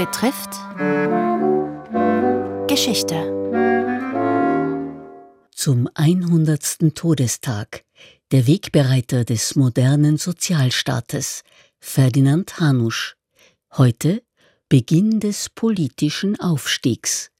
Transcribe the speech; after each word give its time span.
betrifft 0.00 0.52
Geschichte. 2.68 3.16
Zum 5.54 5.90
100. 5.94 6.94
Todestag 6.94 7.84
der 8.30 8.46
Wegbereiter 8.46 9.26
des 9.26 9.56
modernen 9.56 10.16
Sozialstaates, 10.16 11.42
Ferdinand 11.80 12.60
Hanusch. 12.60 13.16
Heute 13.76 14.22
Beginn 14.70 15.20
des 15.20 15.50
politischen 15.50 16.40
Aufstiegs. 16.40 17.30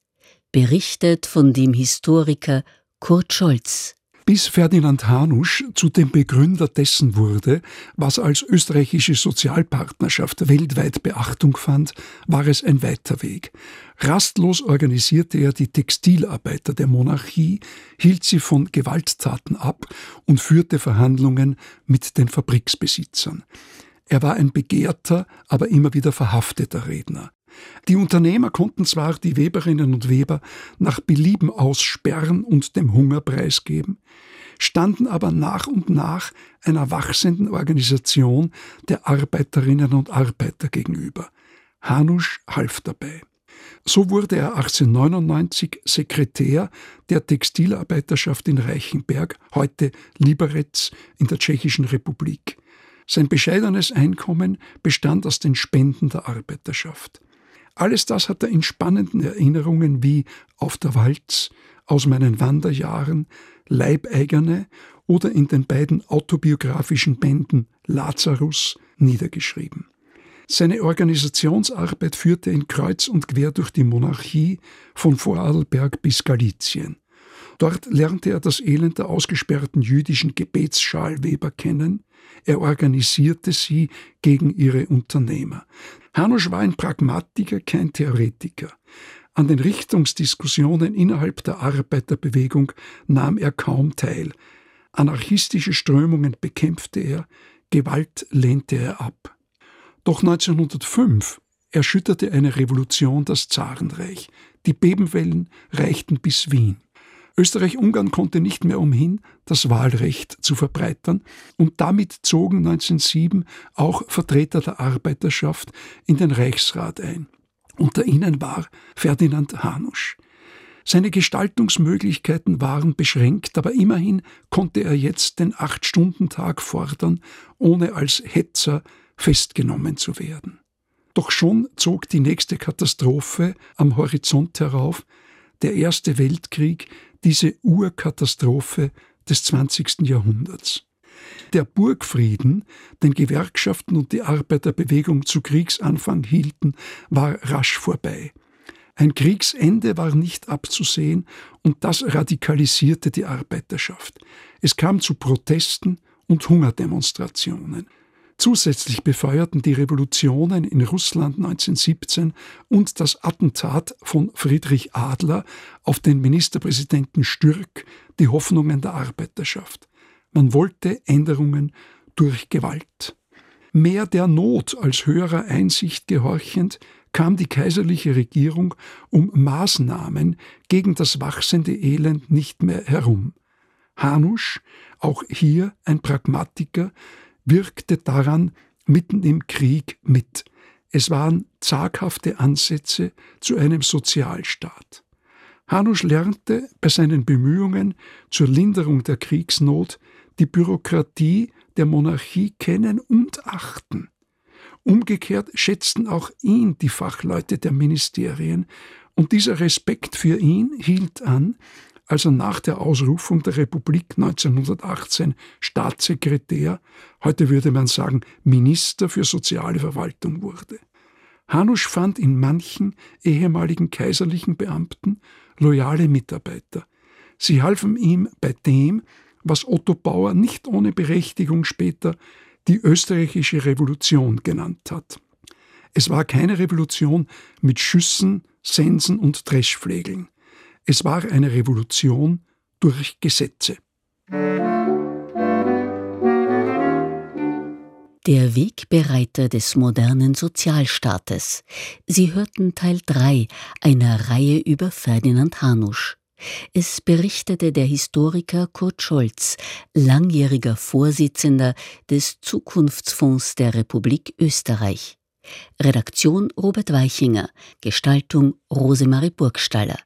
Berichtet 0.53 1.25
von 1.25 1.55
dem 1.55 1.73
Historiker 1.73 2.63
Kurt 2.99 3.33
Scholz. 3.33 3.97
Bis 4.31 4.47
Ferdinand 4.47 5.09
Hanusch 5.09 5.65
zu 5.75 5.89
dem 5.89 6.13
Begründer 6.13 6.69
dessen 6.69 7.17
wurde, 7.17 7.63
was 7.97 8.21
als 8.21 8.45
österreichische 8.45 9.17
Sozialpartnerschaft 9.17 10.49
weltweit 10.49 11.03
Beachtung 11.03 11.57
fand, 11.57 11.95
war 12.29 12.47
es 12.47 12.63
ein 12.63 12.81
weiter 12.81 13.23
Weg. 13.23 13.51
Rastlos 13.99 14.63
organisierte 14.63 15.39
er 15.39 15.53
die 15.53 15.67
Textilarbeiter 15.67 16.75
der 16.75 16.87
Monarchie, 16.87 17.59
hielt 17.99 18.23
sie 18.23 18.39
von 18.39 18.67
Gewalttaten 18.71 19.57
ab 19.57 19.87
und 20.27 20.41
führte 20.41 20.79
Verhandlungen 20.79 21.57
mit 21.87 22.17
den 22.17 22.29
Fabriksbesitzern. 22.29 23.43
Er 24.07 24.23
war 24.23 24.35
ein 24.35 24.53
begehrter, 24.53 25.27
aber 25.49 25.71
immer 25.71 25.93
wieder 25.93 26.13
verhafteter 26.13 26.87
Redner. 26.87 27.33
Die 27.89 27.97
Unternehmer 27.97 28.51
konnten 28.51 28.85
zwar 28.85 29.15
die 29.15 29.37
Weberinnen 29.37 29.95
und 29.95 30.09
Weber 30.09 30.41
nach 30.79 31.01
Belieben 31.01 31.51
aussperren 31.51 32.45
und 32.45 32.77
dem 32.77 32.93
Hunger 32.93 33.21
preisgeben, 33.21 33.99
standen 34.59 35.07
aber 35.07 35.31
nach 35.31 35.67
und 35.67 35.91
nach 35.91 36.33
einer 36.63 36.91
wachsenden 36.91 37.49
Organisation 37.49 38.53
der 38.89 39.09
Arbeiterinnen 39.09 39.93
und 39.93 40.11
Arbeiter 40.11 40.69
gegenüber. 40.69 41.31
Hanusch 41.83 42.41
half 42.49 42.81
dabei. 42.81 43.23
So 43.85 44.11
wurde 44.11 44.37
er 44.37 44.57
1899 44.57 45.81
Sekretär 45.85 46.71
der 47.09 47.27
Textilarbeiterschaft 47.27 48.49
in 48.49 48.59
Reichenberg, 48.59 49.39
heute 49.55 49.91
Liberec 50.19 50.91
in 51.19 51.27
der 51.27 51.39
Tschechischen 51.39 51.87
Republik. 51.87 52.59
Sein 53.07 53.29
bescheidenes 53.29 53.91
Einkommen 53.91 54.59
bestand 54.83 55.27
aus 55.27 55.39
den 55.39 55.55
Spenden 55.55 56.11
der 56.11 56.29
Arbeiterschaft. 56.29 57.21
Alles 57.75 58.07
das 58.07 58.29
hat 58.29 58.43
er 58.43 58.49
in 58.49 58.63
spannenden 58.63 59.23
Erinnerungen 59.23 60.03
wie 60.03 60.25
Auf 60.57 60.77
der 60.79 60.95
Walz, 60.95 61.51
Aus 61.87 62.07
meinen 62.07 62.41
Wanderjahren, 62.41 63.27
Leibeigene 63.69 64.67
oder 65.07 65.31
in 65.33 65.49
den 65.49 65.67
beiden 65.67 66.07
autobiografischen 66.09 67.19
Bänden 67.19 67.67
Lazarus 67.87 68.79
niedergeschrieben. 68.97 69.87
Seine 70.49 70.83
Organisationsarbeit 70.83 72.17
führte 72.17 72.51
ihn 72.51 72.67
kreuz 72.67 73.07
und 73.07 73.29
quer 73.29 73.53
durch 73.53 73.71
die 73.71 73.85
Monarchie 73.85 74.59
von 74.95 75.17
Vorarlberg 75.17 76.03
bis 76.03 76.25
Galizien. 76.25 76.97
Dort 77.61 77.85
lernte 77.91 78.31
er 78.31 78.41
das 78.41 78.59
Elend 78.59 78.97
der 78.97 79.11
ausgesperrten 79.11 79.83
jüdischen 79.83 80.35
Gebetsschalweber 80.35 81.51
kennen, 81.51 82.05
er 82.47 82.59
organisierte 82.59 83.53
sie 83.53 83.91
gegen 84.23 84.55
ihre 84.55 84.87
Unternehmer. 84.87 85.67
Hanusch 86.17 86.51
war 86.51 86.61
ein 86.61 86.73
Pragmatiker, 86.73 87.61
kein 87.61 87.93
Theoretiker. 87.93 88.73
An 89.35 89.47
den 89.47 89.59
Richtungsdiskussionen 89.59 90.95
innerhalb 90.95 91.45
der 91.45 91.59
Arbeiterbewegung 91.59 92.73
nahm 93.07 93.37
er 93.37 93.53
kaum 93.53 93.95
teil. 93.95 94.33
Anarchistische 94.93 95.75
Strömungen 95.75 96.37
bekämpfte 96.41 97.01
er, 97.01 97.29
Gewalt 97.69 98.27
lehnte 98.31 98.77
er 98.77 99.03
ab. 99.03 99.37
Doch 100.05 100.21
1905 100.23 101.43
erschütterte 101.73 102.33
eine 102.33 102.57
Revolution 102.57 103.27
das 103.27 103.49
Zarenreich. 103.49 104.31
Die 104.65 104.73
Bebenwellen 104.73 105.51
reichten 105.73 106.21
bis 106.21 106.51
Wien. 106.51 106.79
Österreich-Ungarn 107.37 108.11
konnte 108.11 108.41
nicht 108.41 108.65
mehr 108.65 108.81
umhin, 108.81 109.21
das 109.45 109.71
Wahlrecht 109.71 110.37
zu 110.41 110.55
verbreitern, 110.55 111.23
und 111.57 111.81
damit 111.81 112.13
zogen 112.23 112.59
1907 112.59 113.45
auch 113.75 114.03
Vertreter 114.09 114.61
der 114.61 114.81
Arbeiterschaft 114.81 115.73
in 116.07 116.17
den 116.17 116.31
Reichsrat 116.31 117.01
ein. 117.01 117.27
Unter 117.77 118.05
ihnen 118.05 118.41
war 118.41 118.67
Ferdinand 118.95 119.65
Hanusch. 119.65 120.17
Seine 120.85 121.11
Gestaltungsmöglichkeiten 121.11 122.61
waren 122.61 122.95
beschränkt, 122.95 123.57
aber 123.59 123.73
immerhin 123.73 124.23
konnte 124.51 124.83
er 124.83 124.95
jetzt 124.95 125.39
den 125.39 125.55
Acht-Stunden-Tag 125.57 126.61
fordern, 126.61 127.21
ohne 127.59 127.95
als 127.95 128.23
Hetzer 128.27 128.83
festgenommen 129.17 129.97
zu 129.97 130.19
werden. 130.19 130.59
Doch 131.15 131.31
schon 131.31 131.69
zog 131.77 132.09
die 132.09 132.21
nächste 132.21 132.57
Katastrophe 132.57 133.55
am 133.77 133.97
Horizont 133.97 134.59
herauf, 134.61 135.05
der 135.63 135.75
Erste 135.75 136.19
Weltkrieg, 136.19 136.89
diese 137.25 137.55
Urkatastrophe 137.63 138.91
des 139.29 139.45
20. 139.45 140.03
Jahrhunderts. 140.03 140.85
Der 141.53 141.65
Burgfrieden, 141.65 142.65
den 143.03 143.13
Gewerkschaften 143.13 143.97
und 143.97 144.13
die 144.13 144.23
Arbeiterbewegung 144.23 145.27
zu 145.27 145.41
Kriegsanfang 145.41 146.25
hielten, 146.25 146.75
war 147.11 147.39
rasch 147.43 147.79
vorbei. 147.79 148.33
Ein 148.95 149.15
Kriegsende 149.15 149.97
war 149.97 150.15
nicht 150.15 150.49
abzusehen 150.49 151.27
und 151.63 151.85
das 151.85 152.05
radikalisierte 152.15 153.11
die 153.11 153.25
Arbeiterschaft. 153.25 154.19
Es 154.61 154.77
kam 154.77 155.01
zu 155.01 155.15
Protesten 155.15 155.99
und 156.27 156.49
Hungerdemonstrationen. 156.49 157.87
Zusätzlich 158.41 159.05
befeuerten 159.05 159.61
die 159.61 159.75
Revolutionen 159.75 160.65
in 160.65 160.81
Russland 160.81 161.37
1917 161.37 162.33
und 162.69 162.99
das 162.99 163.23
Attentat 163.23 163.95
von 164.03 164.31
Friedrich 164.33 164.95
Adler 164.95 165.45
auf 165.83 166.01
den 166.01 166.23
Ministerpräsidenten 166.23 167.23
Stürk 167.23 167.85
die 168.19 168.29
Hoffnungen 168.29 168.81
der 168.81 168.95
Arbeiterschaft. 168.95 169.91
Man 170.33 170.55
wollte 170.55 171.03
Änderungen 171.05 171.73
durch 172.17 172.49
Gewalt. 172.49 173.15
Mehr 173.75 174.07
der 174.07 174.27
Not 174.27 174.75
als 174.81 175.05
höherer 175.05 175.45
Einsicht 175.45 176.09
gehorchend 176.09 176.81
kam 177.13 177.37
die 177.37 177.47
kaiserliche 177.47 178.17
Regierung 178.17 178.75
um 179.11 179.31
Maßnahmen 179.35 180.37
gegen 180.71 180.95
das 180.95 181.21
wachsende 181.21 181.75
Elend 181.75 182.31
nicht 182.31 182.63
mehr 182.63 182.87
herum. 182.87 183.35
Hanusch, 183.99 184.63
auch 184.99 185.25
hier 185.29 185.75
ein 185.85 186.01
Pragmatiker, 186.01 186.91
wirkte 187.45 187.97
daran 187.99 188.53
mitten 188.87 189.23
im 189.23 189.47
Krieg 189.47 189.99
mit. 190.03 190.45
Es 190.91 191.11
waren 191.11 191.47
zaghafte 191.61 192.41
Ansätze 192.41 193.13
zu 193.41 193.57
einem 193.57 193.83
Sozialstaat. 193.83 195.05
Hanusch 195.69 196.03
lernte 196.03 196.69
bei 196.81 196.89
seinen 196.89 197.25
Bemühungen 197.25 197.95
zur 198.31 198.49
Linderung 198.49 199.05
der 199.05 199.17
Kriegsnot 199.17 200.01
die 200.41 200.47
Bürokratie 200.47 201.53
der 201.77 201.87
Monarchie 201.87 202.55
kennen 202.59 202.99
und 202.99 203.47
achten. 203.47 204.09
Umgekehrt 204.83 205.51
schätzten 205.55 206.09
auch 206.09 206.31
ihn 206.43 206.77
die 206.79 206.89
Fachleute 206.89 207.59
der 207.59 207.73
Ministerien, 207.73 208.67
und 209.15 209.33
dieser 209.33 209.61
Respekt 209.61 210.17
für 210.17 210.39
ihn 210.39 210.73
hielt 210.79 211.21
an, 211.21 211.57
also 212.11 212.33
nach 212.33 212.59
der 212.59 212.81
Ausrufung 212.81 213.45
der 213.45 213.57
Republik 213.57 214.15
1918 214.17 215.35
Staatssekretär, 215.61 216.81
heute 217.23 217.49
würde 217.51 217.71
man 217.71 217.87
sagen 217.87 218.23
Minister 218.43 219.09
für 219.09 219.23
soziale 219.23 219.79
Verwaltung 219.79 220.43
wurde. 220.43 220.81
Hanusch 221.47 221.87
fand 221.87 222.19
in 222.19 222.39
manchen 222.39 222.97
ehemaligen 223.23 223.91
kaiserlichen 223.91 224.57
Beamten 224.57 225.21
loyale 225.59 226.09
Mitarbeiter. 226.09 226.85
Sie 227.39 227.63
halfen 227.63 227.97
ihm 227.97 228.29
bei 228.41 228.57
dem, 228.67 229.03
was 229.45 229.67
Otto 229.67 229.95
Bauer 229.95 230.35
nicht 230.35 230.67
ohne 230.67 230.91
Berechtigung 230.91 231.63
später 231.63 232.17
die 232.67 232.79
österreichische 232.79 233.65
Revolution 233.65 234.41
genannt 234.43 234.91
hat. 234.91 235.21
Es 235.95 236.11
war 236.11 236.25
keine 236.25 236.59
Revolution 236.59 237.29
mit 237.61 237.79
Schüssen, 237.79 238.43
Sensen 238.63 239.21
und 239.21 239.49
Dreschflegeln. 239.49 240.29
Es 240.87 241.05
war 241.05 241.25
eine 241.31 241.53
Revolution 241.53 242.45
durch 242.81 243.21
Gesetze. 243.21 243.77
Der 248.27 248.55
Wegbereiter 248.55 249.49
des 249.49 249.77
modernen 249.77 250.35
Sozialstaates. 250.35 251.63
Sie 252.07 252.35
hörten 252.35 252.75
Teil 252.75 253.01
3 253.07 253.47
einer 253.81 254.29
Reihe 254.31 254.59
über 254.59 254.91
Ferdinand 254.91 255.63
Hanusch. 255.63 256.17
Es 256.73 257.01
berichtete 257.01 257.73
der 257.73 257.85
Historiker 257.85 258.67
Kurt 258.67 259.03
Scholz, 259.03 259.57
langjähriger 259.95 260.77
Vorsitzender 260.77 261.75
des 262.09 262.41
Zukunftsfonds 262.41 263.55
der 263.55 263.75
Republik 263.75 264.35
Österreich. 264.41 265.19
Redaktion 265.81 266.51
Robert 266.57 266.93
Weichinger, 266.93 267.51
Gestaltung 267.81 268.55
Rosemarie 268.71 269.31
Burgstaller. 269.31 270.01